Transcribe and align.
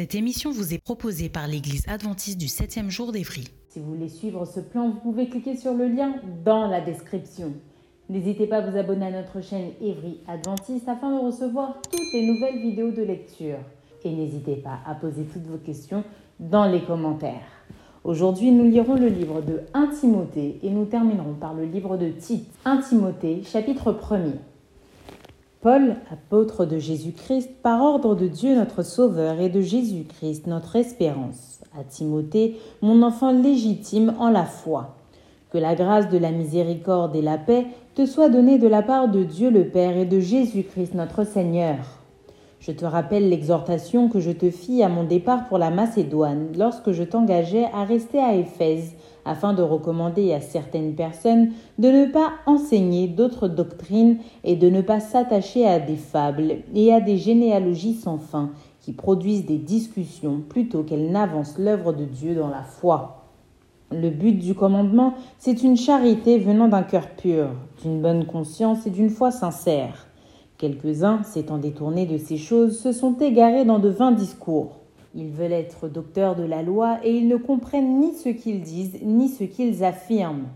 Cette 0.00 0.14
émission 0.14 0.50
vous 0.50 0.72
est 0.72 0.82
proposée 0.82 1.28
par 1.28 1.46
l'Église 1.46 1.86
adventiste 1.86 2.38
du 2.38 2.46
7e 2.46 2.88
jour 2.88 3.12
d'Évry. 3.12 3.44
Si 3.68 3.80
vous 3.80 3.96
voulez 3.96 4.08
suivre 4.08 4.46
ce 4.46 4.60
plan, 4.60 4.88
vous 4.88 4.98
pouvez 4.98 5.28
cliquer 5.28 5.56
sur 5.56 5.74
le 5.74 5.88
lien 5.88 6.14
dans 6.42 6.66
la 6.68 6.80
description. 6.80 7.52
N'hésitez 8.08 8.46
pas 8.46 8.56
à 8.56 8.70
vous 8.70 8.78
abonner 8.78 9.08
à 9.08 9.10
notre 9.10 9.42
chaîne 9.42 9.72
Évry 9.82 10.20
Adventiste 10.26 10.88
afin 10.88 11.14
de 11.14 11.22
recevoir 11.22 11.82
toutes 11.82 12.14
les 12.14 12.26
nouvelles 12.26 12.62
vidéos 12.62 12.92
de 12.92 13.02
lecture. 13.02 13.58
Et 14.02 14.10
n'hésitez 14.10 14.56
pas 14.56 14.78
à 14.86 14.94
poser 14.94 15.24
toutes 15.24 15.46
vos 15.46 15.58
questions 15.58 16.02
dans 16.38 16.64
les 16.64 16.80
commentaires. 16.80 17.44
Aujourd'hui, 18.02 18.52
nous 18.52 18.70
lirons 18.70 18.94
le 18.94 19.08
livre 19.08 19.42
de 19.42 19.60
1 19.74 19.88
Timothée 19.88 20.60
et 20.62 20.70
nous 20.70 20.86
terminerons 20.86 21.34
par 21.34 21.52
le 21.52 21.66
livre 21.66 21.98
de 21.98 22.08
Tite. 22.08 22.48
1 22.64 22.78
Timothée, 22.78 23.42
chapitre 23.44 23.92
1er. 23.92 24.38
Paul, 25.62 25.96
apôtre 26.10 26.64
de 26.64 26.78
Jésus-Christ, 26.78 27.50
par 27.62 27.82
ordre 27.82 28.14
de 28.14 28.28
Dieu 28.28 28.54
notre 28.54 28.82
Sauveur 28.82 29.38
et 29.40 29.50
de 29.50 29.60
Jésus-Christ 29.60 30.46
notre 30.46 30.74
espérance, 30.76 31.60
à 31.78 31.84
Timothée, 31.84 32.56
mon 32.80 33.02
enfant 33.02 33.30
légitime 33.30 34.14
en 34.18 34.30
la 34.30 34.46
foi. 34.46 34.96
Que 35.52 35.58
la 35.58 35.74
grâce 35.74 36.08
de 36.08 36.16
la 36.16 36.30
miséricorde 36.30 37.14
et 37.14 37.20
la 37.20 37.36
paix 37.36 37.66
te 37.94 38.06
soient 38.06 38.30
données 38.30 38.56
de 38.56 38.68
la 38.68 38.80
part 38.80 39.08
de 39.08 39.22
Dieu 39.22 39.50
le 39.50 39.68
Père 39.68 39.98
et 39.98 40.06
de 40.06 40.18
Jésus-Christ 40.18 40.94
notre 40.94 41.24
Seigneur. 41.24 41.76
Je 42.58 42.72
te 42.72 42.86
rappelle 42.86 43.28
l'exhortation 43.28 44.08
que 44.08 44.20
je 44.20 44.30
te 44.30 44.50
fis 44.50 44.82
à 44.82 44.88
mon 44.88 45.04
départ 45.04 45.46
pour 45.48 45.58
la 45.58 45.70
Macédoine, 45.70 46.52
lorsque 46.56 46.92
je 46.92 47.02
t'engageais 47.02 47.66
à 47.74 47.84
rester 47.84 48.18
à 48.18 48.34
Éphèse 48.34 48.94
afin 49.24 49.52
de 49.52 49.62
recommander 49.62 50.32
à 50.32 50.40
certaines 50.40 50.94
personnes 50.94 51.50
de 51.78 51.88
ne 51.88 52.06
pas 52.06 52.32
enseigner 52.46 53.08
d'autres 53.08 53.48
doctrines 53.48 54.18
et 54.44 54.56
de 54.56 54.68
ne 54.70 54.80
pas 54.80 55.00
s'attacher 55.00 55.66
à 55.66 55.78
des 55.78 55.96
fables 55.96 56.56
et 56.74 56.92
à 56.92 57.00
des 57.00 57.16
généalogies 57.16 57.94
sans 57.94 58.18
fin 58.18 58.50
qui 58.80 58.92
produisent 58.92 59.46
des 59.46 59.58
discussions 59.58 60.40
plutôt 60.48 60.82
qu'elles 60.82 61.10
n'avancent 61.10 61.58
l'œuvre 61.58 61.92
de 61.92 62.04
Dieu 62.04 62.34
dans 62.34 62.48
la 62.48 62.62
foi. 62.62 63.26
Le 63.92 64.08
but 64.08 64.38
du 64.38 64.54
commandement, 64.54 65.14
c'est 65.38 65.62
une 65.62 65.76
charité 65.76 66.38
venant 66.38 66.68
d'un 66.68 66.84
cœur 66.84 67.08
pur, 67.10 67.48
d'une 67.82 68.00
bonne 68.00 68.24
conscience 68.24 68.86
et 68.86 68.90
d'une 68.90 69.10
foi 69.10 69.32
sincère. 69.32 70.06
Quelques-uns, 70.58 71.22
s'étant 71.24 71.58
détournés 71.58 72.06
de 72.06 72.18
ces 72.18 72.36
choses, 72.36 72.78
se 72.78 72.92
sont 72.92 73.14
égarés 73.18 73.64
dans 73.64 73.78
de 73.78 73.88
vains 73.88 74.12
discours. 74.12 74.79
Ils 75.14 75.30
veulent 75.30 75.52
être 75.52 75.88
docteurs 75.88 76.36
de 76.36 76.44
la 76.44 76.62
loi 76.62 76.98
et 77.02 77.16
ils 77.16 77.26
ne 77.26 77.36
comprennent 77.36 78.00
ni 78.00 78.14
ce 78.14 78.28
qu'ils 78.28 78.60
disent 78.60 78.98
ni 79.02 79.28
ce 79.28 79.44
qu'ils 79.44 79.82
affirment. 79.84 80.48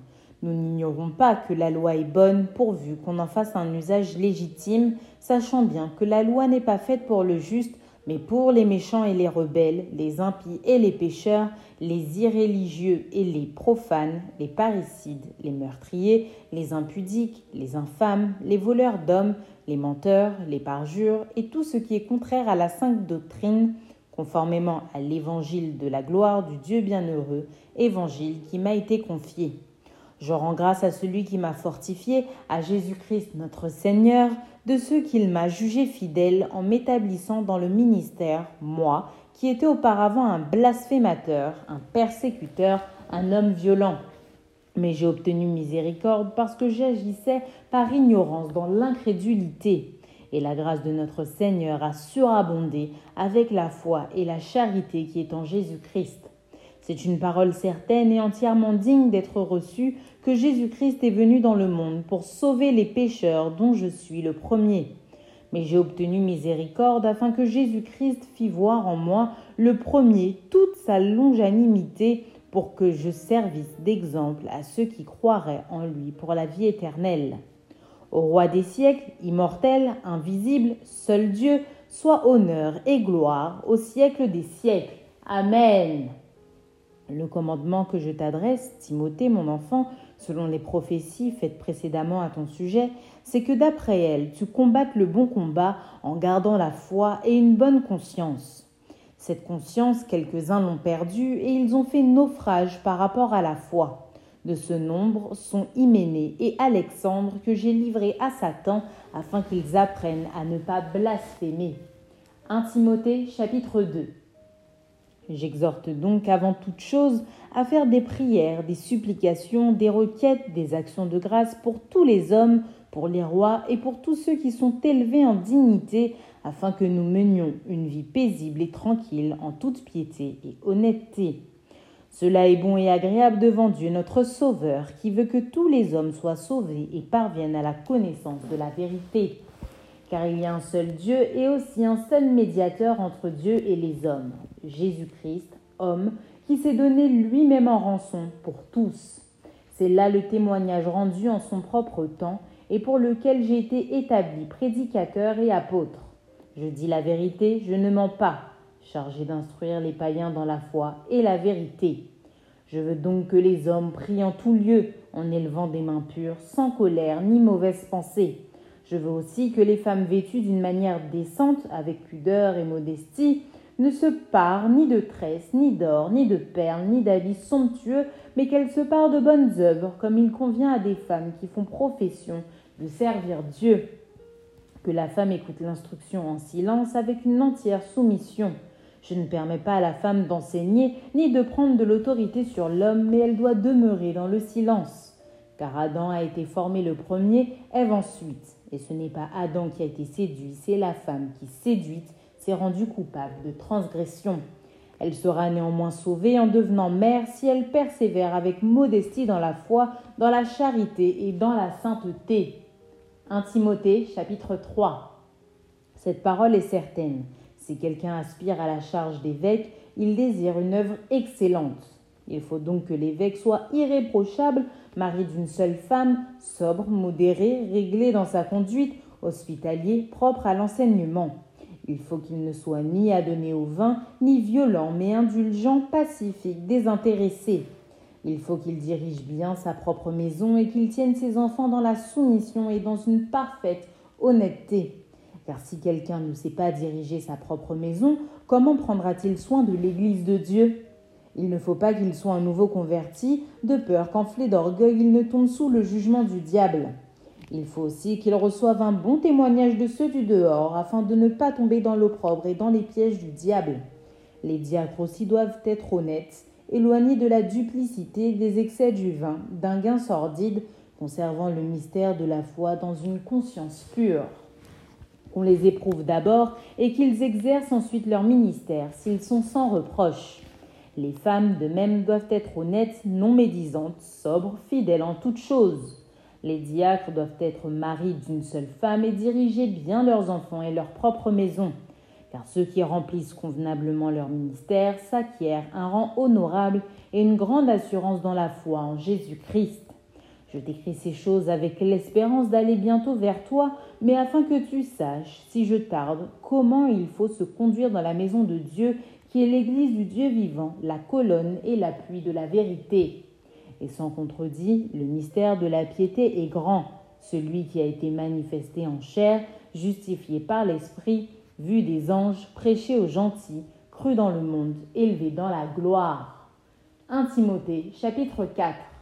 Nous 0.43 0.53
n'ignorons 0.53 1.11
pas 1.11 1.35
que 1.35 1.55
la 1.55 1.71
loi 1.71 1.97
est 1.97 2.05
bonne 2.05 2.47
pourvu 2.55 2.97
qu'on 2.97 3.19
en 3.19 3.27
fasse 3.27 3.57
un 3.57 3.73
usage 3.75 4.19
légitime, 4.19 4.97
sachant 5.19 5.63
bien 5.63 5.91
que 5.99 6.05
la 6.05 6.23
loi 6.23 6.47
n'est 6.47 6.61
pas 6.61 6.79
faite 6.79 7.07
pour 7.07 7.25
le 7.25 7.39
juste, 7.39 7.75
mais 8.07 8.19
pour 8.19 8.53
les 8.53 8.67
méchants 8.67 9.05
et 9.05 9.15
les 9.15 9.29
rebelles, 9.29 9.87
les 9.97 10.21
impies 10.21 10.61
et 10.65 10.79
les 10.79 10.93
pécheurs, 10.93 11.49
les 11.81 12.21
irréligieux 12.21 13.07
et 13.13 13.25
les 13.25 13.47
profanes, 13.47 14.21
les 14.39 14.49
parricides, 14.49 15.25
les 15.43 15.51
meurtriers, 15.51 16.31
les 16.53 16.73
impudiques, 16.73 17.45
les 17.55 17.77
infâmes, 17.77 18.35
les 18.45 18.59
voleurs 18.59 18.99
d'hommes, 18.99 19.35
les 19.67 19.77
menteurs, 19.77 20.33
les 20.47 20.61
parjures 20.61 21.25
et 21.37 21.47
tout 21.47 21.65
ce 21.65 21.79
qui 21.79 21.95
est 21.95 22.05
contraire 22.05 22.49
à 22.49 22.55
la 22.55 22.69
sainte 22.69 23.07
doctrine, 23.07 23.75
conformément 24.15 24.83
à 24.95 25.01
l'évangile 25.01 25.77
de 25.77 25.89
la 25.89 26.03
gloire 26.03 26.47
du 26.47 26.57
Dieu 26.59 26.81
bienheureux, 26.81 27.49
évangile 27.77 28.41
qui 28.49 28.59
m'a 28.59 28.75
été 28.75 29.01
confié. 29.01 29.59
Je 30.21 30.33
rends 30.33 30.55
grâce 30.55 30.85
à 30.85 30.91
celui 30.91 31.25
qui 31.25 31.39
m'a 31.39 31.53
fortifié, 31.53 32.27
à 32.49 32.61
Jésus-Christ 32.61 33.31
notre 33.35 33.69
Seigneur, 33.69 34.31
de 34.67 34.79
ce 34.79 34.95
qu'il 34.95 35.29
m'a 35.29 35.49
jugé 35.49 35.85
fidèle 35.85 36.49
en 36.53 36.63
m'établissant 36.63 37.43
dans 37.43 37.59
le 37.59 37.69
ministère, 37.69 38.47
moi, 38.63 39.11
qui 39.35 39.49
étais 39.49 39.67
auparavant 39.67 40.25
un 40.25 40.39
blasphémateur, 40.39 41.55
un 41.69 41.81
persécuteur, 41.93 42.81
un 43.11 43.33
homme 43.33 43.53
violent. 43.53 43.97
Mais 44.77 44.93
j'ai 44.93 45.07
obtenu 45.07 45.47
miséricorde 45.47 46.35
parce 46.35 46.55
que 46.55 46.69
j'agissais 46.69 47.43
par 47.71 47.93
ignorance 47.93 48.53
dans 48.53 48.67
l'incrédulité 48.67 49.94
et 50.35 50.41
la 50.41 50.57
grâce 50.57 50.83
de 50.83 50.91
notre 50.91 51.25
Seigneur 51.25 51.85
a 51.85 51.93
surabondé 51.93 52.91
avec 53.15 53.53
la 53.53 53.69
foi 53.69 54.09
et 54.17 54.25
la 54.25 54.41
charité 54.41 55.05
qui 55.05 55.21
est 55.21 55.33
en 55.33 55.45
Jésus-Christ. 55.45 56.29
C'est 56.81 57.05
une 57.05 57.21
parole 57.21 57.55
certaine 57.55 58.11
et 58.11 58.21
entièrement 58.21 58.73
digne 58.73 59.11
d'être 59.11 59.41
reçue 59.41 59.97
que 60.23 60.35
Jésus-Christ 60.35 61.05
est 61.05 61.11
venu 61.11 61.39
dans 61.39 61.55
le 61.55 61.69
monde 61.69 62.03
pour 62.03 62.25
sauver 62.25 62.73
les 62.73 62.85
pécheurs 62.85 63.53
dont 63.53 63.75
je 63.75 63.87
suis 63.87 64.23
le 64.23 64.33
premier. 64.33 64.89
Mais 65.53 65.63
j'ai 65.63 65.79
obtenu 65.79 66.19
miséricorde 66.19 67.07
afin 67.07 67.31
que 67.31 67.45
Jésus-Christ 67.45 68.25
fît 68.35 68.49
voir 68.49 68.89
en 68.89 68.97
moi 68.97 69.31
le 69.57 69.77
premier 69.77 70.41
toute 70.51 70.75
sa 70.85 70.99
longanimité 70.99 72.25
pour 72.51 72.75
que 72.75 72.91
je 72.91 73.11
servisse 73.11 73.77
d'exemple 73.79 74.47
à 74.51 74.65
ceux 74.65 74.87
qui 74.87 75.05
croiraient 75.05 75.65
en 75.71 75.87
lui 75.87 76.11
pour 76.11 76.35
la 76.35 76.47
vie 76.47 76.67
éternelle. 76.67 77.37
Au 78.15 78.21
roi 78.21 78.47
des 78.47 78.63
siècles, 78.63 79.11
immortel, 79.25 79.97
invisible, 80.05 80.77
seul 80.85 81.33
Dieu, 81.33 81.63
soit 81.89 82.29
honneur 82.29 82.75
et 82.87 83.01
gloire 83.01 83.65
au 83.67 83.77
siècle 83.77 84.31
des 84.31 84.45
siècles. 84.45 84.95
Amen. 85.27 86.11
Le 87.11 87.27
commandement 87.27 87.85
que 87.85 87.99
je 87.99 88.13
t'adresse, 88.13 88.79
Timothée, 88.79 89.29
mon 89.29 89.49
enfant, 89.49 89.89
selon 90.17 90.47
les 90.47 90.61
prophéties 90.61 91.33
faites 91.33 91.59
précédemment 91.59 92.21
à 92.21 92.31
ton 92.31 92.47
sujet, 92.47 92.91
c'est 93.25 93.43
que 93.43 93.53
d'après 93.53 93.99
elles, 93.99 94.31
tu 94.31 94.47
combattes 94.47 94.95
le 94.95 95.07
bon 95.07 95.27
combat 95.27 95.79
en 96.05 96.15
gardant 96.15 96.57
la 96.57 96.71
foi 96.71 97.19
et 97.25 97.37
une 97.37 97.57
bonne 97.57 97.83
conscience. 97.83 98.73
Cette 99.17 99.45
conscience, 99.45 100.05
quelques-uns 100.05 100.61
l'ont 100.61 100.79
perdue 100.79 101.35
et 101.35 101.51
ils 101.51 101.75
ont 101.75 101.85
fait 101.85 102.05
naufrage 102.05 102.81
par 102.85 102.97
rapport 102.97 103.35
à 103.35 103.43
la 103.43 103.57
foi. 103.57 104.04
De 104.45 104.55
ce 104.55 104.75
nombre 104.75 105.35
sont 105.35 105.69
Hyménée 105.75 106.37
et 106.39 106.55
Alexandre 106.59 107.39
que 107.47 107.55
j'ai 107.55 107.73
livrés 107.73 108.15
à 108.21 108.31
Satan 108.31 108.83
afin 109.15 109.41
qu'ils 109.41 109.75
apprennent 109.75 110.29
à 110.37 110.45
ne 110.45 110.59
pas 110.59 110.83
blasphémer. 110.83 111.77
1 112.51 112.63
Timothée 112.73 113.27
chapitre 113.29 113.83
2 113.83 114.09
J'exhorte 115.31 115.89
donc 115.89 116.29
avant 116.29 116.53
toute 116.53 116.81
chose 116.81 117.25
à 117.55 117.65
faire 117.65 117.87
des 117.87 118.03
prières, 118.03 118.65
des 118.65 118.75
supplications, 118.75 119.73
des 119.73 119.89
requêtes, 119.89 120.53
des 120.55 120.75
actions 120.75 121.07
de 121.07 121.19
grâce 121.19 121.55
pour 121.63 121.81
tous 121.81 122.05
les 122.05 122.31
hommes, 122.31 122.65
pour 122.91 123.09
les 123.09 123.25
rois 123.25 123.65
et 123.71 123.79
pour 123.79 124.03
tous 124.03 124.17
ceux 124.17 124.37
qui 124.37 124.53
sont 124.53 124.79
élevés 124.83 125.25
en 125.25 125.37
dignité, 125.37 126.17
afin 126.45 126.73
que 126.73 126.85
nous 126.85 127.05
menions 127.05 127.55
une 127.67 127.89
vie 127.89 128.03
paisible 128.03 128.61
et 128.61 128.71
tranquille 128.71 129.39
en 129.41 129.53
toute 129.53 129.83
piété 129.85 130.39
et 130.45 130.59
honnêteté. 130.63 131.41
Cela 132.15 132.47
est 132.47 132.55
bon 132.55 132.77
et 132.77 132.89
agréable 132.89 133.41
devant 133.41 133.69
Dieu 133.69 133.91
notre 133.91 134.23
Sauveur, 134.23 134.95
qui 135.03 135.11
veut 135.11 135.25
que 135.25 135.39
tous 135.39 135.67
les 135.67 135.97
hommes 135.97 136.13
soient 136.13 136.37
sauvés 136.37 136.89
et 136.93 137.01
parviennent 137.01 137.57
à 137.57 137.63
la 137.63 137.75
connaissance 137.75 138.41
de 138.53 138.57
la 138.57 138.71
vérité. 138.71 139.41
Car 140.11 140.25
il 140.29 140.39
y 140.39 140.47
a 140.47 140.55
un 140.55 140.61
seul 140.61 140.95
Dieu 140.95 141.17
et 141.37 141.49
aussi 141.49 141.85
un 141.85 141.97
seul 142.09 142.31
médiateur 142.31 143.01
entre 143.01 143.31
Dieu 143.31 143.55
et 143.55 143.75
les 143.75 144.07
hommes, 144.07 144.31
Jésus-Christ, 144.63 145.59
homme, 145.81 146.13
qui 146.47 146.57
s'est 146.59 146.75
donné 146.75 147.09
lui-même 147.09 147.67
en 147.67 147.81
rançon 147.81 148.29
pour 148.45 148.63
tous. 148.71 149.21
C'est 149.73 149.89
là 149.89 150.09
le 150.09 150.29
témoignage 150.29 150.87
rendu 150.87 151.29
en 151.29 151.41
son 151.41 151.63
propre 151.63 152.07
temps 152.07 152.43
et 152.71 152.79
pour 152.79 152.99
lequel 152.99 153.43
j'ai 153.43 153.59
été 153.59 153.99
établi 153.99 154.45
prédicateur 154.45 155.41
et 155.41 155.51
apôtre. 155.51 155.99
Je 156.57 156.67
dis 156.67 156.87
la 156.87 157.01
vérité, 157.01 157.61
je 157.67 157.75
ne 157.75 157.91
mens 157.91 158.09
pas 158.09 158.54
chargé 158.93 159.25
d'instruire 159.25 159.81
les 159.81 159.93
païens 159.93 160.31
dans 160.31 160.45
la 160.45 160.61
foi 160.61 160.97
et 161.11 161.23
la 161.23 161.37
vérité. 161.37 162.05
Je 162.69 162.79
veux 162.79 162.95
donc 162.95 163.29
que 163.29 163.37
les 163.37 163.69
hommes 163.69 163.93
prient 163.93 164.25
en 164.25 164.33
tout 164.33 164.55
lieu, 164.55 164.89
en 165.13 165.31
élevant 165.31 165.67
des 165.67 165.81
mains 165.81 166.05
pures, 166.15 166.41
sans 166.41 166.71
colère 166.71 167.21
ni 167.21 167.41
mauvaise 167.41 167.85
pensée. 167.91 168.41
Je 168.87 168.97
veux 168.97 169.11
aussi 169.11 169.53
que 169.53 169.61
les 169.61 169.77
femmes 169.77 170.05
vêtues 170.05 170.41
d'une 170.41 170.61
manière 170.61 171.01
décente, 171.11 171.67
avec 171.71 172.05
pudeur 172.05 172.57
et 172.57 172.65
modestie, 172.65 173.43
ne 173.79 173.91
se 173.91 174.07
parent 174.07 174.69
ni 174.69 174.87
de 174.87 175.01
tresses, 175.01 175.53
ni 175.53 175.73
d'or, 175.73 176.11
ni 176.11 176.27
de 176.27 176.37
perles, 176.37 176.87
ni 176.87 177.03
d'habits 177.03 177.35
somptueux, 177.35 178.07
mais 178.37 178.47
qu'elles 178.47 178.71
se 178.71 178.81
parent 178.81 179.09
de 179.09 179.21
bonnes 179.21 179.61
œuvres, 179.61 179.95
comme 179.99 180.19
il 180.19 180.31
convient 180.31 180.73
à 180.73 180.79
des 180.79 180.95
femmes 180.95 181.33
qui 181.41 181.47
font 181.47 181.65
profession 181.65 182.43
de 182.81 182.87
servir 182.87 183.43
Dieu. 183.43 183.89
Que 184.83 184.91
la 184.91 185.09
femme 185.09 185.33
écoute 185.33 185.61
l'instruction 185.61 186.29
en 186.29 186.39
silence 186.39 186.95
avec 186.95 187.25
une 187.25 187.41
entière 187.41 187.83
soumission. 187.83 188.53
Je 189.05 189.15
ne 189.15 189.27
permets 189.27 189.59
pas 189.59 189.75
à 189.75 189.81
la 189.81 189.93
femme 189.93 190.27
d'enseigner 190.27 190.95
ni 191.15 191.31
de 191.31 191.43
prendre 191.43 191.77
de 191.77 191.85
l'autorité 191.85 192.43
sur 192.43 192.71
l'homme, 192.71 193.11
mais 193.11 193.19
elle 193.19 193.37
doit 193.37 193.55
demeurer 193.55 194.15
dans 194.15 194.27
le 194.27 194.41
silence. 194.41 195.15
Car 195.59 195.77
Adam 195.79 196.09
a 196.09 196.23
été 196.23 196.47
formé 196.47 196.83
le 196.83 196.95
premier, 196.95 197.59
Ève 197.75 197.93
ensuite. 197.93 198.57
Et 198.73 198.79
ce 198.79 198.95
n'est 198.95 199.11
pas 199.11 199.29
Adam 199.37 199.69
qui 199.69 199.83
a 199.83 199.87
été 199.87 200.07
séduit, 200.07 200.55
c'est 200.55 200.79
la 200.79 200.95
femme 200.95 201.31
qui, 201.39 201.47
séduite, 201.47 202.15
s'est 202.39 202.55
rendue 202.55 202.87
coupable 202.87 203.35
de 203.45 203.51
transgression. 203.51 204.41
Elle 204.99 205.15
sera 205.15 205.51
néanmoins 205.51 205.91
sauvée 205.91 206.41
en 206.41 206.47
devenant 206.47 206.89
mère 206.89 207.27
si 207.29 207.47
elle 207.47 207.71
persévère 207.71 208.35
avec 208.35 208.63
modestie 208.63 209.27
dans 209.27 209.39
la 209.39 209.53
foi, 209.53 209.93
dans 210.17 210.31
la 210.31 210.45
charité 210.45 211.29
et 211.29 211.33
dans 211.33 211.53
la 211.53 211.73
sainteté. 211.73 212.63
1 213.29 213.43
Timothée 213.43 214.07
chapitre 214.15 214.57
3 214.57 215.21
Cette 215.95 216.23
parole 216.23 216.55
est 216.55 216.63
certaine. 216.63 217.25
Si 217.67 217.79
quelqu'un 217.79 218.19
aspire 218.19 218.61
à 218.61 218.67
la 218.67 218.81
charge 218.81 219.23
d'évêque, 219.23 219.73
il 219.97 220.17
désire 220.17 220.59
une 220.59 220.75
œuvre 220.75 220.97
excellente. 221.11 221.99
Il 222.29 222.43
faut 222.43 222.59
donc 222.59 222.85
que 222.85 222.93
l'évêque 222.93 223.39
soit 223.39 223.69
irréprochable, 223.73 224.67
mari 224.97 225.25
d'une 225.25 225.47
seule 225.47 225.77
femme, 225.77 226.27
sobre, 226.41 226.87
modéré, 226.87 227.67
réglé 227.73 228.13
dans 228.13 228.27
sa 228.27 228.45
conduite, 228.45 228.93
hospitalier, 229.23 230.03
propre 230.11 230.47
à 230.47 230.53
l'enseignement. 230.53 231.37
Il 231.89 232.01
faut 232.01 232.19
qu'il 232.19 232.45
ne 232.45 232.53
soit 232.53 232.83
ni 232.83 233.11
adonné 233.15 233.55
au 233.55 233.65
vin, 233.65 234.03
ni 234.21 234.43
violent, 234.43 234.93
mais 234.93 235.15
indulgent, 235.15 235.81
pacifique, 235.91 236.67
désintéressé. 236.67 237.63
Il 238.27 238.41
faut 238.41 238.59
qu'il 238.59 238.77
dirige 238.77 239.23
bien 239.23 239.55
sa 239.55 239.73
propre 239.73 240.13
maison 240.13 240.59
et 240.59 240.69
qu'il 240.69 240.91
tienne 240.91 241.15
ses 241.15 241.39
enfants 241.39 241.69
dans 241.69 241.81
la 241.81 241.97
soumission 241.97 242.69
et 242.69 242.81
dans 242.81 242.97
une 242.97 243.29
parfaite 243.29 243.89
honnêteté. 244.21 245.04
Car 245.47 245.61
si 245.61 245.79
quelqu'un 245.79 246.21
ne 246.21 246.33
sait 246.33 246.51
pas 246.51 246.73
diriger 246.73 247.21
sa 247.21 247.37
propre 247.37 247.75
maison, 247.75 248.17
comment 248.47 248.77
prendra-t-il 248.77 249.39
soin 249.39 249.63
de 249.63 249.77
l'Église 249.77 250.25
de 250.25 250.39
Dieu? 250.39 250.87
Il 251.37 251.51
ne 251.51 251.59
faut 251.59 251.75
pas 251.75 251.93
qu'il 251.93 252.15
soit 252.15 252.33
un 252.33 252.41
nouveau 252.41 252.67
converti, 252.67 253.43
de 253.63 253.77
peur 253.77 254.11
qu'enflé 254.11 254.49
d'orgueil 254.49 254.97
il 254.99 255.13
ne 255.13 255.23
tombe 255.23 255.49
sous 255.49 255.69
le 255.69 255.83
jugement 255.83 256.23
du 256.23 256.41
diable. 256.41 256.91
Il 257.51 257.67
faut 257.67 257.83
aussi 257.83 258.19
qu'il 258.19 258.35
reçoive 258.35 258.81
un 258.81 258.93
bon 258.93 259.19
témoignage 259.19 259.77
de 259.77 259.87
ceux 259.87 260.09
du 260.09 260.25
dehors, 260.25 260.77
afin 260.77 261.03
de 261.03 261.15
ne 261.15 261.29
pas 261.29 261.53
tomber 261.53 261.81
dans 261.81 261.97
l'opprobre 261.97 262.47
et 262.47 262.55
dans 262.55 262.71
les 262.71 262.83
pièges 262.83 263.19
du 263.19 263.31
diable. 263.31 263.81
Les 264.43 264.59
diacres 264.59 265.01
aussi 265.01 265.27
doivent 265.27 265.59
être 265.67 265.93
honnêtes, 265.93 266.47
éloignés 266.71 267.17
de 267.17 267.27
la 267.27 267.43
duplicité, 267.43 268.33
des 268.33 268.59
excès 268.59 268.93
du 268.93 269.13
vin, 269.13 269.39
d'un 269.51 269.81
gain 269.81 269.99
sordide, 269.99 270.63
conservant 270.99 271.51
le 271.51 271.63
mystère 271.63 272.17
de 272.17 272.25
la 272.25 272.43
foi 272.43 272.77
dans 272.77 272.95
une 272.95 273.21
conscience 273.21 273.87
pure. 273.95 274.25
Qu'on 275.35 275.43
les 275.43 275.67
éprouve 275.67 276.05
d'abord 276.05 276.53
et 276.79 276.93
qu'ils 276.93 277.25
exercent 277.25 277.73
ensuite 277.73 278.07
leur 278.07 278.23
ministère, 278.23 278.95
s'ils 278.95 279.21
sont 279.21 279.43
sans 279.43 279.69
reproche. 279.69 280.41
Les 280.97 281.11
femmes 281.11 281.59
de 281.59 281.67
même 281.67 282.05
doivent 282.05 282.31
être 282.31 282.57
honnêtes, 282.57 283.01
non 283.05 283.33
médisantes, 283.33 284.01
sobres, 284.01 284.55
fidèles 284.69 285.03
en 285.03 285.17
toutes 285.17 285.39
choses. 285.39 286.05
Les 286.45 286.59
diacres 286.59 287.11
doivent 287.11 287.35
être 287.41 287.69
maris 287.69 288.15
d'une 288.29 288.45
seule 288.45 288.69
femme 288.81 289.05
et 289.05 289.11
diriger 289.11 289.67
bien 289.67 290.05
leurs 290.05 290.31
enfants 290.31 290.63
et 290.63 290.73
leur 290.73 290.93
propre 290.93 291.33
maison, 291.33 291.73
car 292.31 292.47
ceux 292.47 292.65
qui 292.65 292.85
remplissent 292.85 293.35
convenablement 293.35 294.11
leur 294.11 294.29
ministère 294.29 295.01
s'acquièrent 295.01 295.67
un 295.75 295.89
rang 295.89 296.13
honorable 296.17 296.83
et 297.13 297.23
une 297.23 297.37
grande 297.37 297.69
assurance 297.69 298.23
dans 298.23 298.35
la 298.35 298.51
foi 298.51 298.79
en 298.79 298.99
Jésus-Christ. 298.99 299.94
Je 300.55 300.61
t'écris 300.61 300.95
ces 300.95 301.13
choses 301.13 301.51
avec 301.51 301.81
l'espérance 301.81 302.49
d'aller 302.49 302.77
bientôt 302.77 303.17
vers 303.17 303.43
toi, 303.43 303.73
mais 304.01 304.15
afin 304.15 304.45
que 304.45 304.65
tu 304.69 304.85
saches, 304.85 305.43
si 305.49 305.65
je 305.65 305.75
tarde, 305.75 306.29
comment 306.43 306.87
il 306.87 307.09
faut 307.09 307.27
se 307.27 307.43
conduire 307.43 307.91
dans 307.91 308.01
la 308.01 308.15
maison 308.15 308.45
de 308.45 308.59
Dieu, 308.59 308.97
qui 309.31 309.43
est 309.43 309.49
l'Église 309.49 309.97
du 309.97 310.05
Dieu 310.05 310.29
vivant, 310.29 310.77
la 310.81 310.97
colonne 310.97 311.59
et 311.65 311.75
l'appui 311.75 312.21
de 312.21 312.31
la 312.31 312.47
vérité. 312.47 313.25
Et 313.81 313.89
sans 313.89 314.11
contredit, 314.11 314.91
le 314.95 315.05
mystère 315.05 315.59
de 315.59 315.67
la 315.67 315.85
piété 315.85 316.45
est 316.45 316.47
grand, 316.47 316.85
celui 317.19 317.67
qui 317.67 317.81
a 317.81 317.85
été 317.85 318.11
manifesté 318.11 318.87
en 318.87 319.01
chair, 319.01 319.41
justifié 319.75 320.39
par 320.39 320.65
l'Esprit, 320.65 321.31
vu 321.59 321.83
des 321.83 322.13
anges, 322.13 322.47
prêché 322.55 322.97
aux 322.97 323.09
gentils, 323.09 323.65
cru 323.91 324.15
dans 324.15 324.31
le 324.31 324.43
monde, 324.43 324.77
élevé 324.95 325.33
dans 325.33 325.49
la 325.49 325.67
gloire. 325.67 326.49
1 327.09 327.25
Timothée 327.35 327.91
chapitre 327.93 328.47
4 328.47 328.94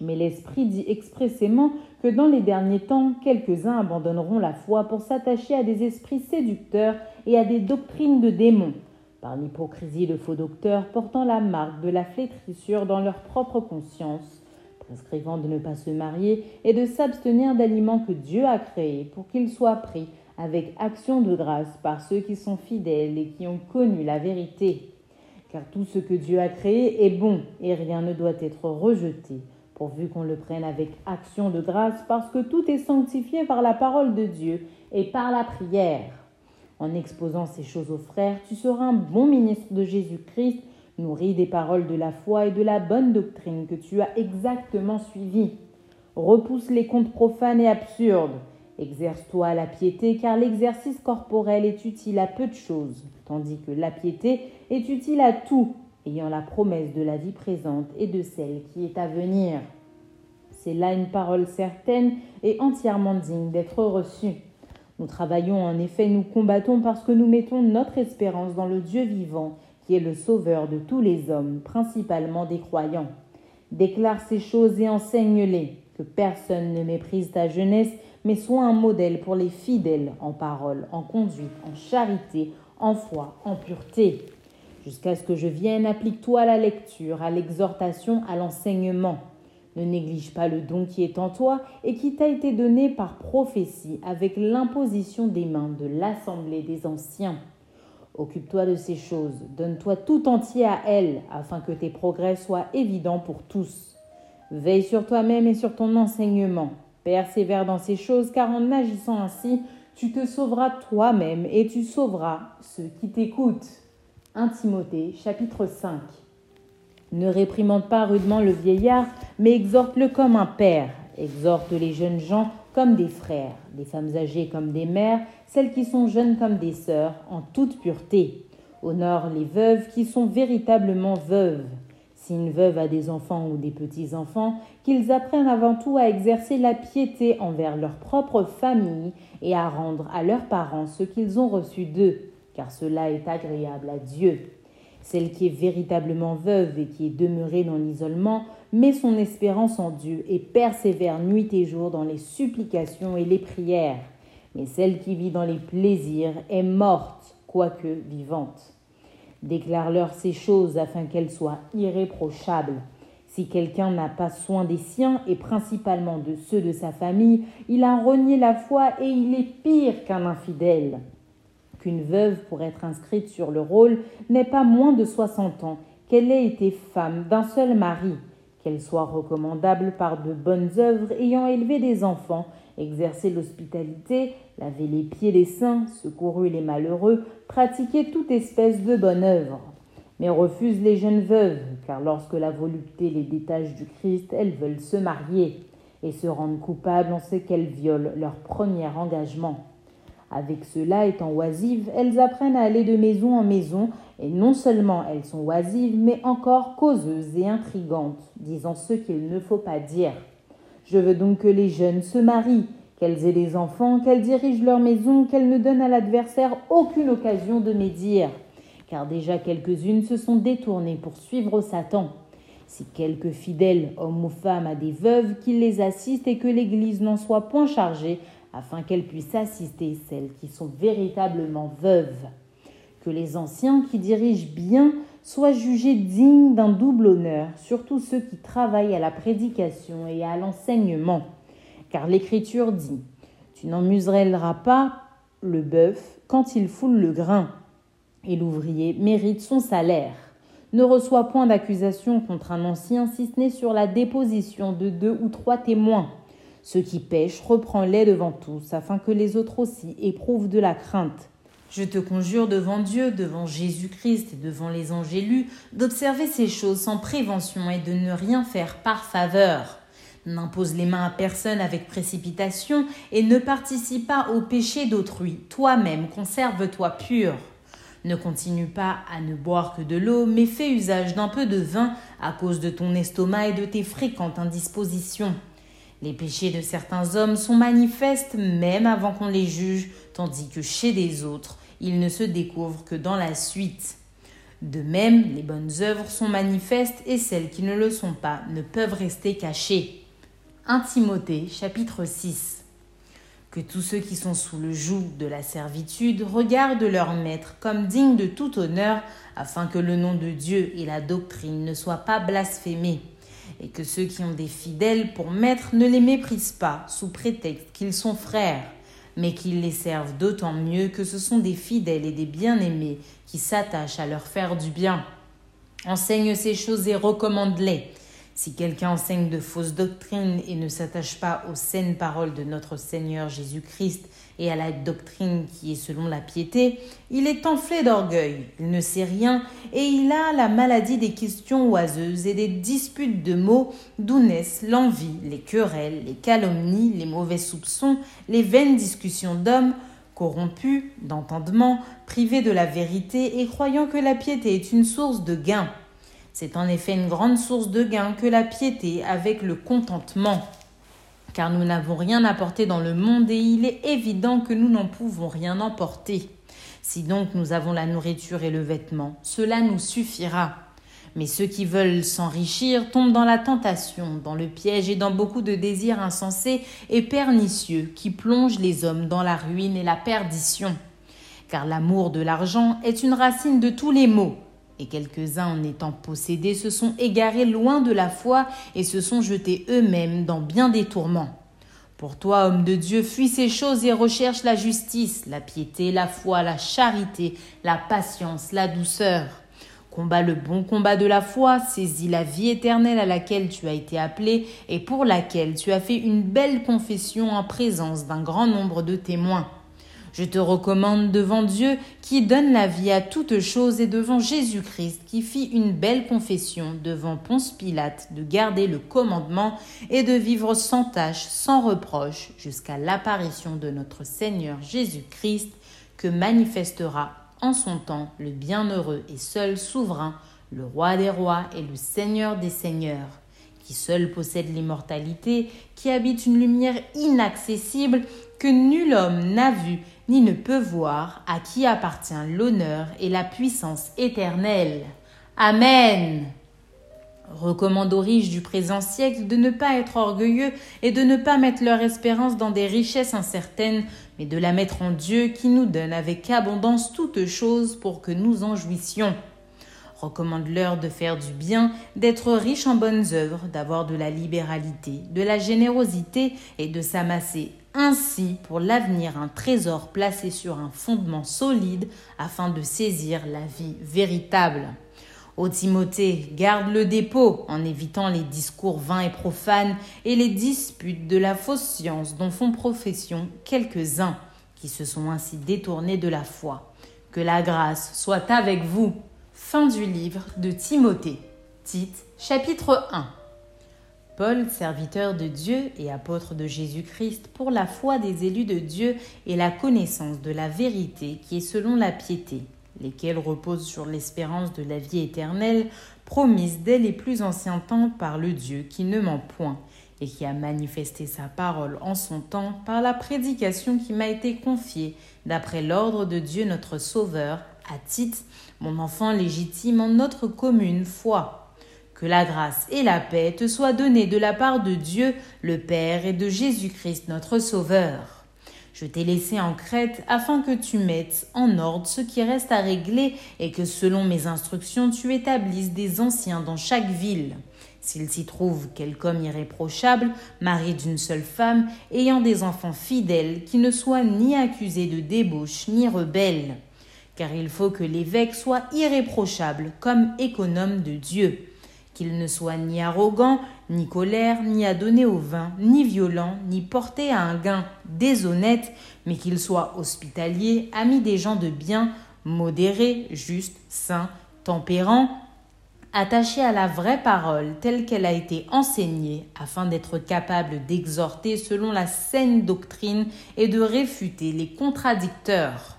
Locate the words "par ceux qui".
21.82-22.36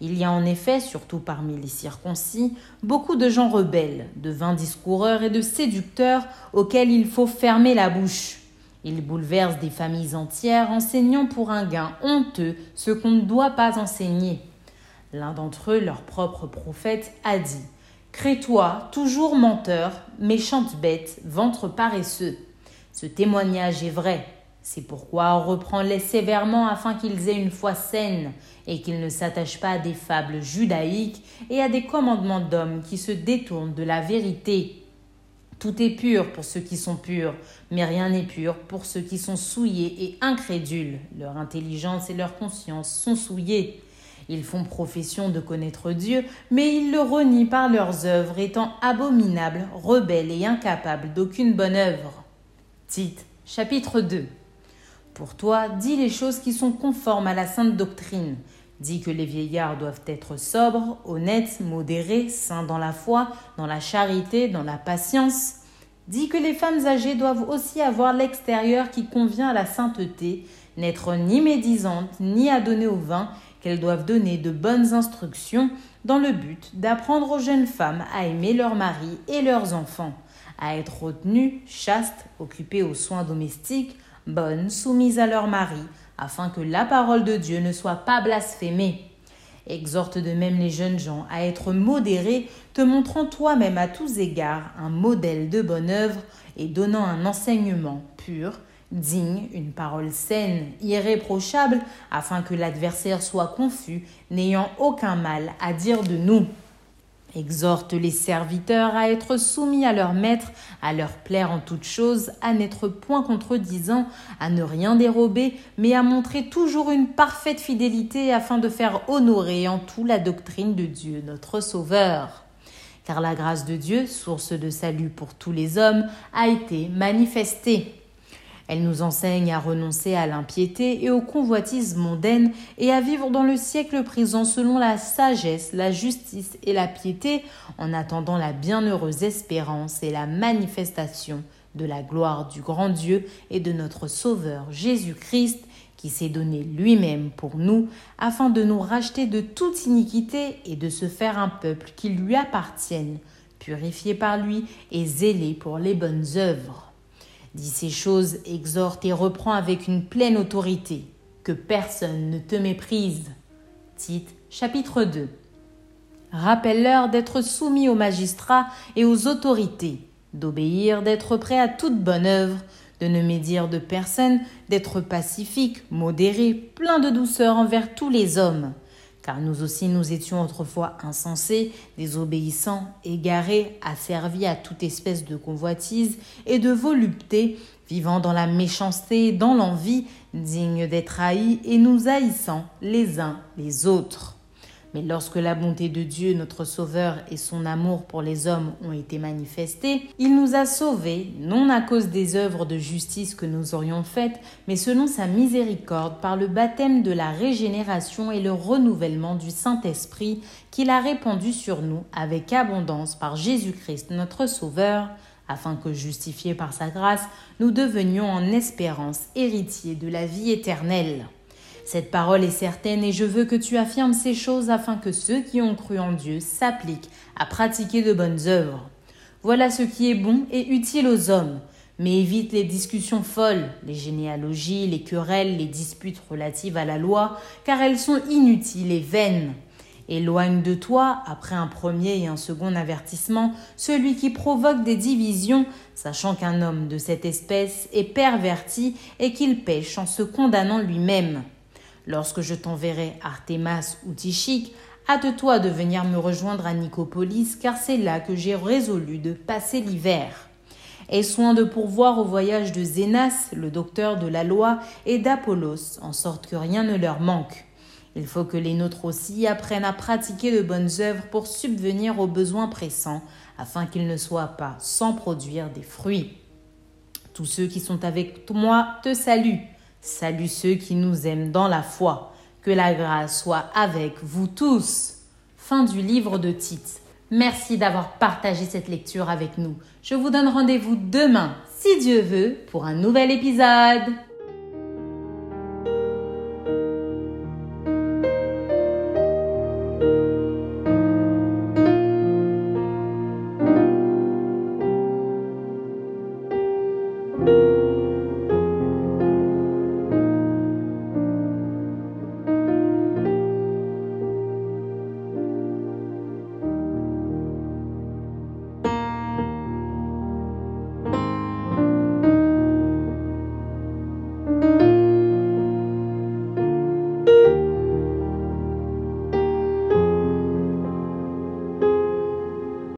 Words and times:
Il 0.00 0.16
y 0.16 0.24
a 0.24 0.30
en 0.30 0.44
effet, 0.44 0.80
surtout 0.80 1.18
parmi 1.18 1.56
les 1.56 1.68
circoncis, 1.68 2.54
beaucoup 2.82 3.16
de 3.16 3.28
gens 3.28 3.48
rebelles, 3.48 4.08
de 4.16 4.30
vains 4.30 4.54
discoureurs 4.54 5.22
et 5.22 5.30
de 5.30 5.40
séducteurs 5.40 6.26
auxquels 6.52 6.90
il 6.90 7.06
faut 7.06 7.26
fermer 7.26 7.72
la 7.74 7.88
bouche. 7.88 8.38
Ils 8.84 9.04
bouleversent 9.04 9.58
des 9.58 9.70
familles 9.70 10.14
entières, 10.14 10.70
enseignant 10.70 11.26
pour 11.26 11.50
un 11.50 11.64
gain 11.64 11.92
honteux 12.02 12.56
ce 12.74 12.90
qu'on 12.90 13.10
ne 13.10 13.22
doit 13.22 13.50
pas 13.50 13.78
enseigner. 13.78 14.40
L'un 15.12 15.32
d'entre 15.32 15.72
eux, 15.72 15.80
leur 15.80 16.02
propre 16.02 16.46
prophète, 16.46 17.12
a 17.24 17.38
dit 17.38 17.64
Crée-toi, 18.12 18.88
toujours 18.92 19.34
menteur, 19.34 19.92
méchante 20.18 20.76
bête, 20.76 21.20
ventre 21.24 21.68
paresseux. 21.68 22.36
Ce 22.92 23.06
témoignage 23.06 23.82
est 23.82 23.90
vrai. 23.90 24.26
C'est 24.68 24.82
pourquoi 24.82 25.36
on 25.36 25.44
reprend-les 25.44 26.00
sévèrement 26.00 26.66
afin 26.66 26.94
qu'ils 26.94 27.28
aient 27.28 27.40
une 27.40 27.52
foi 27.52 27.76
saine 27.76 28.32
et 28.66 28.80
qu'ils 28.80 28.98
ne 28.98 29.08
s'attachent 29.08 29.60
pas 29.60 29.70
à 29.70 29.78
des 29.78 29.94
fables 29.94 30.42
judaïques 30.42 31.22
et 31.50 31.62
à 31.62 31.68
des 31.68 31.86
commandements 31.86 32.40
d'hommes 32.40 32.82
qui 32.82 32.98
se 32.98 33.12
détournent 33.12 33.74
de 33.74 33.84
la 33.84 34.00
vérité. 34.00 34.82
Tout 35.60 35.80
est 35.80 35.90
pur 35.90 36.32
pour 36.32 36.42
ceux 36.42 36.58
qui 36.58 36.76
sont 36.76 36.96
purs, 36.96 37.36
mais 37.70 37.84
rien 37.84 38.08
n'est 38.08 38.24
pur 38.24 38.56
pour 38.56 38.86
ceux 38.86 39.02
qui 39.02 39.18
sont 39.18 39.36
souillés 39.36 40.02
et 40.02 40.18
incrédules. 40.20 40.98
Leur 41.16 41.36
intelligence 41.36 42.10
et 42.10 42.14
leur 42.14 42.36
conscience 42.36 42.92
sont 42.92 43.14
souillées. 43.14 43.80
Ils 44.28 44.42
font 44.42 44.64
profession 44.64 45.28
de 45.28 45.38
connaître 45.38 45.92
Dieu, 45.92 46.24
mais 46.50 46.74
ils 46.74 46.90
le 46.90 47.02
renient 47.02 47.46
par 47.46 47.68
leurs 47.68 48.04
œuvres, 48.04 48.40
étant 48.40 48.72
abominables, 48.82 49.68
rebelles 49.72 50.32
et 50.32 50.44
incapables 50.44 51.12
d'aucune 51.12 51.52
bonne 51.52 51.76
œuvre. 51.76 52.24
Tite, 52.88 53.26
chapitre 53.44 54.00
2 54.00 54.26
pour 55.16 55.34
toi, 55.34 55.70
dis 55.70 55.96
les 55.96 56.10
choses 56.10 56.40
qui 56.40 56.52
sont 56.52 56.72
conformes 56.72 57.26
à 57.26 57.32
la 57.32 57.46
sainte 57.46 57.74
doctrine. 57.74 58.36
Dis 58.80 59.00
que 59.00 59.10
les 59.10 59.24
vieillards 59.24 59.78
doivent 59.78 60.02
être 60.06 60.38
sobres, 60.38 60.98
honnêtes, 61.06 61.60
modérés, 61.60 62.28
saints 62.28 62.64
dans 62.64 62.76
la 62.76 62.92
foi, 62.92 63.28
dans 63.56 63.66
la 63.66 63.80
charité, 63.80 64.48
dans 64.48 64.62
la 64.62 64.76
patience. 64.76 65.54
Dis 66.06 66.28
que 66.28 66.36
les 66.36 66.52
femmes 66.52 66.86
âgées 66.86 67.14
doivent 67.14 67.48
aussi 67.48 67.80
avoir 67.80 68.12
l'extérieur 68.12 68.90
qui 68.90 69.06
convient 69.06 69.48
à 69.48 69.54
la 69.54 69.64
sainteté, 69.64 70.46
n'être 70.76 71.16
ni 71.16 71.40
médisantes, 71.40 72.20
ni 72.20 72.50
à 72.50 72.60
donner 72.60 72.86
au 72.86 72.96
vin, 72.96 73.30
qu'elles 73.62 73.80
doivent 73.80 74.04
donner 74.04 74.36
de 74.36 74.50
bonnes 74.50 74.92
instructions 74.92 75.70
dans 76.04 76.18
le 76.18 76.32
but 76.32 76.72
d'apprendre 76.74 77.30
aux 77.30 77.38
jeunes 77.38 77.66
femmes 77.66 78.04
à 78.14 78.26
aimer 78.26 78.52
leurs 78.52 78.74
maris 78.74 79.16
et 79.28 79.40
leurs 79.40 79.72
enfants, 79.72 80.12
à 80.58 80.76
être 80.76 81.04
retenues, 81.04 81.62
chastes, 81.66 82.26
occupées 82.38 82.82
aux 82.82 82.94
soins 82.94 83.24
domestiques, 83.24 83.96
bonnes, 84.26 84.70
soumises 84.70 85.18
à 85.18 85.26
leur 85.26 85.46
mari, 85.46 85.82
afin 86.18 86.48
que 86.48 86.60
la 86.60 86.84
parole 86.84 87.24
de 87.24 87.36
Dieu 87.36 87.60
ne 87.60 87.72
soit 87.72 88.04
pas 88.04 88.20
blasphémée. 88.20 89.10
Exhorte 89.66 90.18
de 90.18 90.32
même 90.32 90.58
les 90.58 90.70
jeunes 90.70 90.98
gens 90.98 91.26
à 91.30 91.44
être 91.44 91.72
modérés, 91.72 92.48
te 92.72 92.82
montrant 92.82 93.26
toi-même 93.26 93.78
à 93.78 93.88
tous 93.88 94.18
égards 94.18 94.70
un 94.78 94.90
modèle 94.90 95.50
de 95.50 95.60
bonne 95.60 95.90
œuvre 95.90 96.20
et 96.56 96.66
donnant 96.66 97.04
un 97.04 97.26
enseignement 97.26 98.02
pur, 98.16 98.60
digne, 98.92 99.48
une 99.52 99.72
parole 99.72 100.12
saine, 100.12 100.66
irréprochable, 100.80 101.80
afin 102.10 102.42
que 102.42 102.54
l'adversaire 102.54 103.22
soit 103.22 103.54
confus, 103.56 104.06
n'ayant 104.30 104.70
aucun 104.78 105.16
mal 105.16 105.52
à 105.60 105.72
dire 105.72 106.02
de 106.02 106.16
nous 106.16 106.46
exhorte 107.36 107.92
les 107.92 108.10
serviteurs 108.10 108.96
à 108.96 109.10
être 109.10 109.36
soumis 109.36 109.84
à 109.84 109.92
leur 109.92 110.14
maître, 110.14 110.50
à 110.82 110.92
leur 110.92 111.12
plaire 111.12 111.50
en 111.50 111.60
toutes 111.60 111.84
choses, 111.84 112.32
à 112.40 112.54
n'être 112.54 112.88
point 112.88 113.22
contredisant, 113.22 114.06
à 114.40 114.50
ne 114.50 114.62
rien 114.62 114.96
dérober, 114.96 115.54
mais 115.78 115.94
à 115.94 116.02
montrer 116.02 116.48
toujours 116.48 116.90
une 116.90 117.08
parfaite 117.08 117.60
fidélité 117.60 118.32
afin 118.32 118.58
de 118.58 118.68
faire 118.68 119.08
honorer 119.08 119.68
en 119.68 119.78
tout 119.78 120.04
la 120.04 120.18
doctrine 120.18 120.74
de 120.74 120.86
Dieu, 120.86 121.22
notre 121.24 121.60
Sauveur. 121.60 122.44
Car 123.04 123.20
la 123.20 123.34
grâce 123.34 123.66
de 123.66 123.76
Dieu, 123.76 124.06
source 124.06 124.52
de 124.52 124.70
salut 124.70 125.10
pour 125.10 125.34
tous 125.34 125.52
les 125.52 125.78
hommes, 125.78 126.06
a 126.32 126.48
été 126.48 126.88
manifestée. 126.88 128.05
Elle 128.68 128.82
nous 128.82 129.02
enseigne 129.02 129.52
à 129.52 129.60
renoncer 129.60 130.14
à 130.14 130.26
l'impiété 130.26 131.04
et 131.04 131.10
aux 131.10 131.20
convoitises 131.20 131.96
mondaines 131.96 132.52
et 132.78 132.90
à 132.90 133.00
vivre 133.00 133.30
dans 133.30 133.44
le 133.44 133.56
siècle 133.56 134.02
présent 134.02 134.44
selon 134.44 134.78
la 134.78 134.98
sagesse, 134.98 135.72
la 135.72 135.92
justice 135.92 136.58
et 136.64 136.72
la 136.72 136.88
piété 136.88 137.44
en 137.78 137.92
attendant 137.92 138.38
la 138.38 138.52
bienheureuse 138.52 139.22
espérance 139.22 140.02
et 140.02 140.10
la 140.10 140.26
manifestation 140.26 141.44
de 141.76 141.84
la 141.84 142.02
gloire 142.02 142.48
du 142.48 142.60
grand 142.60 142.88
Dieu 142.88 143.26
et 143.50 143.60
de 143.60 143.72
notre 143.72 144.08
Sauveur 144.08 144.66
Jésus-Christ 144.70 145.60
qui 145.96 146.08
s'est 146.08 146.28
donné 146.28 146.62
lui-même 146.62 147.30
pour 147.30 147.56
nous 147.56 147.88
afin 148.18 148.50
de 148.50 148.62
nous 148.62 148.80
racheter 148.80 149.26
de 149.26 149.40
toute 149.40 149.86
iniquité 149.86 150.56
et 150.64 150.76
de 150.76 150.88
se 150.88 151.08
faire 151.08 151.38
un 151.38 151.48
peuple 151.48 151.92
qui 151.96 152.08
lui 152.08 152.34
appartienne 152.34 153.18
purifiés 153.58 154.14
par 154.14 154.38
lui 154.38 154.64
et 154.92 155.06
zélés 155.06 155.54
pour 155.54 155.78
les 155.78 155.94
bonnes 155.94 156.26
œuvres. 156.36 156.85
Dis 157.56 157.70
ces 157.70 157.88
choses, 157.88 158.36
exhorte 158.44 159.06
et 159.06 159.14
reprend 159.14 159.52
avec 159.52 159.88
une 159.88 160.04
pleine 160.04 160.36
autorité, 160.36 161.06
que 161.42 161.52
personne 161.52 162.28
ne 162.28 162.38
te 162.38 162.54
méprise. 162.54 163.30
Tite, 163.96 164.28
chapitre 164.50 165.04
2. 165.04 165.26
Rappelle-leur 166.32 167.08
d'être 167.08 167.40
soumis 167.40 167.88
aux 167.88 167.94
magistrats 167.94 168.66
et 168.94 169.06
aux 169.06 169.26
autorités, 169.26 170.00
d'obéir, 170.34 171.00
d'être 171.00 171.38
prêt 171.38 171.58
à 171.58 171.66
toute 171.66 171.98
bonne 171.98 172.26
œuvre, 172.26 172.58
de 173.00 173.06
ne 173.06 173.22
médire 173.22 173.68
de 173.68 173.78
personne, 173.78 174.40
d'être 174.68 175.00
pacifique, 175.00 175.90
modéré, 175.90 176.52
plein 176.52 176.98
de 176.98 177.08
douceur 177.08 177.56
envers 177.56 177.94
tous 177.94 178.10
les 178.10 178.36
hommes. 178.36 178.74
Car 179.26 179.40
nous 179.40 179.64
aussi 179.64 179.88
nous 179.88 180.12
étions 180.12 180.40
autrefois 180.40 180.96
insensés, 181.02 181.72
désobéissants, 181.98 182.84
égarés, 183.04 183.76
asservis 183.82 184.46
à 184.46 184.54
toute 184.54 184.84
espèce 184.84 185.24
de 185.24 185.36
convoitise 185.36 186.16
et 186.46 186.60
de 186.60 186.70
volupté, 186.70 187.58
vivant 187.88 188.20
dans 188.20 188.32
la 188.32 188.46
méchanceté, 188.46 189.32
dans 189.32 189.54
l'envie, 189.54 190.06
dignes 190.32 190.86
d'être 190.86 191.20
haïs 191.20 191.58
et 191.64 191.78
nous 191.78 192.06
haïssant 192.06 192.66
les 192.80 193.18
uns 193.18 193.40
les 193.58 193.88
autres. 193.88 194.35
Mais 194.96 195.02
lorsque 195.02 195.36
la 195.36 195.54
bonté 195.54 195.90
de 195.90 196.02
Dieu, 196.02 196.32
notre 196.32 196.64
Sauveur, 196.64 197.18
et 197.30 197.36
son 197.36 197.66
amour 197.66 198.04
pour 198.04 198.22
les 198.22 198.46
hommes 198.46 198.72
ont 198.82 198.92
été 198.92 199.18
manifestés, 199.18 200.08
il 200.18 200.34
nous 200.34 200.54
a 200.54 200.64
sauvés, 200.64 201.34
non 201.38 201.68
à 201.68 201.82
cause 201.82 202.08
des 202.08 202.34
œuvres 202.34 202.64
de 202.64 202.78
justice 202.78 203.34
que 203.34 203.44
nous 203.44 203.74
aurions 203.74 204.04
faites, 204.04 204.40
mais 204.66 204.76
selon 204.76 205.06
sa 205.06 205.26
miséricorde 205.26 206.22
par 206.22 206.34
le 206.34 206.46
baptême 206.46 207.02
de 207.02 207.12
la 207.12 207.30
régénération 207.30 208.32
et 208.32 208.40
le 208.40 208.52
renouvellement 208.52 209.34
du 209.34 209.50
Saint-Esprit 209.50 210.40
qu'il 210.70 210.88
a 210.88 211.02
répandu 211.02 211.52
sur 211.52 211.82
nous 211.82 212.04
avec 212.14 212.54
abondance 212.54 213.16
par 213.16 213.36
Jésus-Christ 213.36 214.12
notre 214.12 214.46
Sauveur, 214.46 215.10
afin 215.46 215.76
que, 215.76 215.92
justifiés 215.92 216.54
par 216.54 216.72
sa 216.72 216.88
grâce, 216.88 217.24
nous 217.60 217.70
devenions 217.70 218.30
en 218.30 218.44
espérance 218.44 219.24
héritiers 219.34 219.94
de 219.94 220.08
la 220.08 220.24
vie 220.24 220.52
éternelle. 220.52 221.26
Cette 221.86 222.10
parole 222.10 222.42
est 222.42 222.50
certaine 222.50 223.04
et 223.04 223.12
je 223.12 223.24
veux 223.24 223.44
que 223.44 223.54
tu 223.54 223.76
affirmes 223.76 224.12
ces 224.12 224.34
choses 224.34 224.70
afin 224.70 224.96
que 224.96 225.12
ceux 225.12 225.40
qui 225.40 225.62
ont 225.62 225.76
cru 225.76 226.00
en 226.00 226.10
Dieu 226.10 226.40
s'appliquent 226.40 227.08
à 227.36 227.46
pratiquer 227.46 228.02
de 228.02 228.12
bonnes 228.12 228.48
œuvres. 228.48 228.90
Voilà 229.44 229.70
ce 229.70 229.84
qui 229.84 230.10
est 230.10 230.16
bon 230.16 230.46
et 230.50 230.68
utile 230.70 231.06
aux 231.06 231.30
hommes. 231.30 231.60
Mais 232.00 232.18
évite 232.18 232.52
les 232.52 232.64
discussions 232.64 233.22
folles, 233.22 233.70
les 233.86 233.94
généalogies, 233.94 234.88
les 234.88 235.02
querelles, 235.02 235.58
les 235.58 235.66
disputes 235.66 236.20
relatives 236.28 236.76
à 236.76 236.84
la 236.84 236.98
loi, 236.98 237.38
car 237.64 237.80
elles 237.80 238.00
sont 238.00 238.20
inutiles 238.28 238.90
et 238.90 238.98
vaines. 238.98 239.52
Éloigne 240.08 240.62
de 240.62 240.74
toi, 240.74 241.22
après 241.24 241.54
un 241.54 241.68
premier 241.68 242.18
et 242.18 242.26
un 242.26 242.36
second 242.36 242.74
avertissement, 242.74 243.52
celui 243.76 244.16
qui 244.16 244.30
provoque 244.30 244.82
des 244.82 244.96
divisions, 244.96 245.66
sachant 245.94 246.34
qu'un 246.34 246.62
homme 246.62 246.88
de 246.88 246.98
cette 246.98 247.24
espèce 247.24 247.88
est 247.92 248.12
perverti 248.12 248.96
et 249.20 249.32
qu'il 249.32 249.62
pêche 249.62 249.98
en 249.98 250.06
se 250.06 250.24
condamnant 250.24 250.80
lui-même. 250.80 251.44
Lorsque 252.06 252.40
je 252.40 252.54
t'enverrai 252.54 253.14
Artémas 253.22 253.96
ou 254.06 254.12
Tichique, 254.12 254.74
hâte-toi 255.08 255.58
de 255.58 255.68
venir 255.68 256.04
me 256.04 256.18
rejoindre 256.18 256.66
à 256.66 256.72
Nicopolis, 256.72 257.56
car 257.60 257.76
c'est 257.76 257.96
là 257.96 258.20
que 258.20 258.36
j'ai 258.36 258.54
résolu 258.54 259.18
de 259.18 259.32
passer 259.32 259.80
l'hiver. 259.80 260.48
Aie 261.08 261.22
soin 261.22 261.54
de 261.54 261.64
pourvoir 261.64 262.18
au 262.18 262.24
voyage 262.24 262.72
de 262.72 262.82
Zénas, 262.82 263.50
le 263.52 263.70
docteur 263.70 264.18
de 264.18 264.26
la 264.26 264.44
loi, 264.44 264.78
et 265.04 265.18
d'Apollos, 265.18 265.98
en 266.00 266.12
sorte 266.12 266.46
que 266.46 266.56
rien 266.56 266.84
ne 266.84 266.96
leur 266.96 267.20
manque. 267.20 267.64
Il 268.14 268.26
faut 268.26 268.44
que 268.44 268.56
les 268.56 268.74
nôtres 268.74 269.04
aussi 269.04 269.46
apprennent 269.46 269.84
à 269.84 269.92
pratiquer 269.92 270.50
de 270.50 270.62
bonnes 270.62 270.88
œuvres 271.00 271.26
pour 271.30 271.46
subvenir 271.46 272.18
aux 272.18 272.26
besoins 272.26 272.68
pressants, 272.68 273.22
afin 273.58 273.86
qu'ils 273.86 274.06
ne 274.06 274.16
soient 274.16 274.56
pas 274.56 274.76
sans 274.78 275.12
produire 275.12 275.70
des 275.70 275.82
fruits. 275.82 276.38
Tous 277.34 277.44
ceux 277.44 277.66
qui 277.66 277.80
sont 277.80 278.04
avec 278.04 278.48
moi 278.50 278.96
te 279.02 279.12
saluent. 279.12 279.75
Salut 280.06 280.46
ceux 280.46 280.74
qui 280.74 280.94
nous 280.94 281.26
aiment 281.26 281.50
dans 281.50 281.66
la 281.66 281.82
foi. 281.82 282.32
Que 282.62 282.70
la 282.70 282.94
grâce 282.94 283.42
soit 283.42 283.64
avec 283.74 284.22
vous 284.22 284.46
tous. 284.46 285.14
Fin 285.56 285.82
du 285.82 286.00
livre 286.00 286.38
de 286.38 286.52
Tite. 286.52 287.00
Merci 287.32 287.76
d'avoir 287.76 288.12
partagé 288.12 288.66
cette 288.66 288.86
lecture 288.86 289.28
avec 289.28 289.58
nous. 289.58 289.74
Je 290.04 290.14
vous 290.14 290.30
donne 290.30 290.46
rendez-vous 290.46 290.94
demain, 290.94 291.56
si 291.76 291.98
Dieu 291.98 292.20
veut, 292.20 292.56
pour 292.70 292.84
un 292.84 292.94
nouvel 292.94 293.32
épisode. 293.32 294.04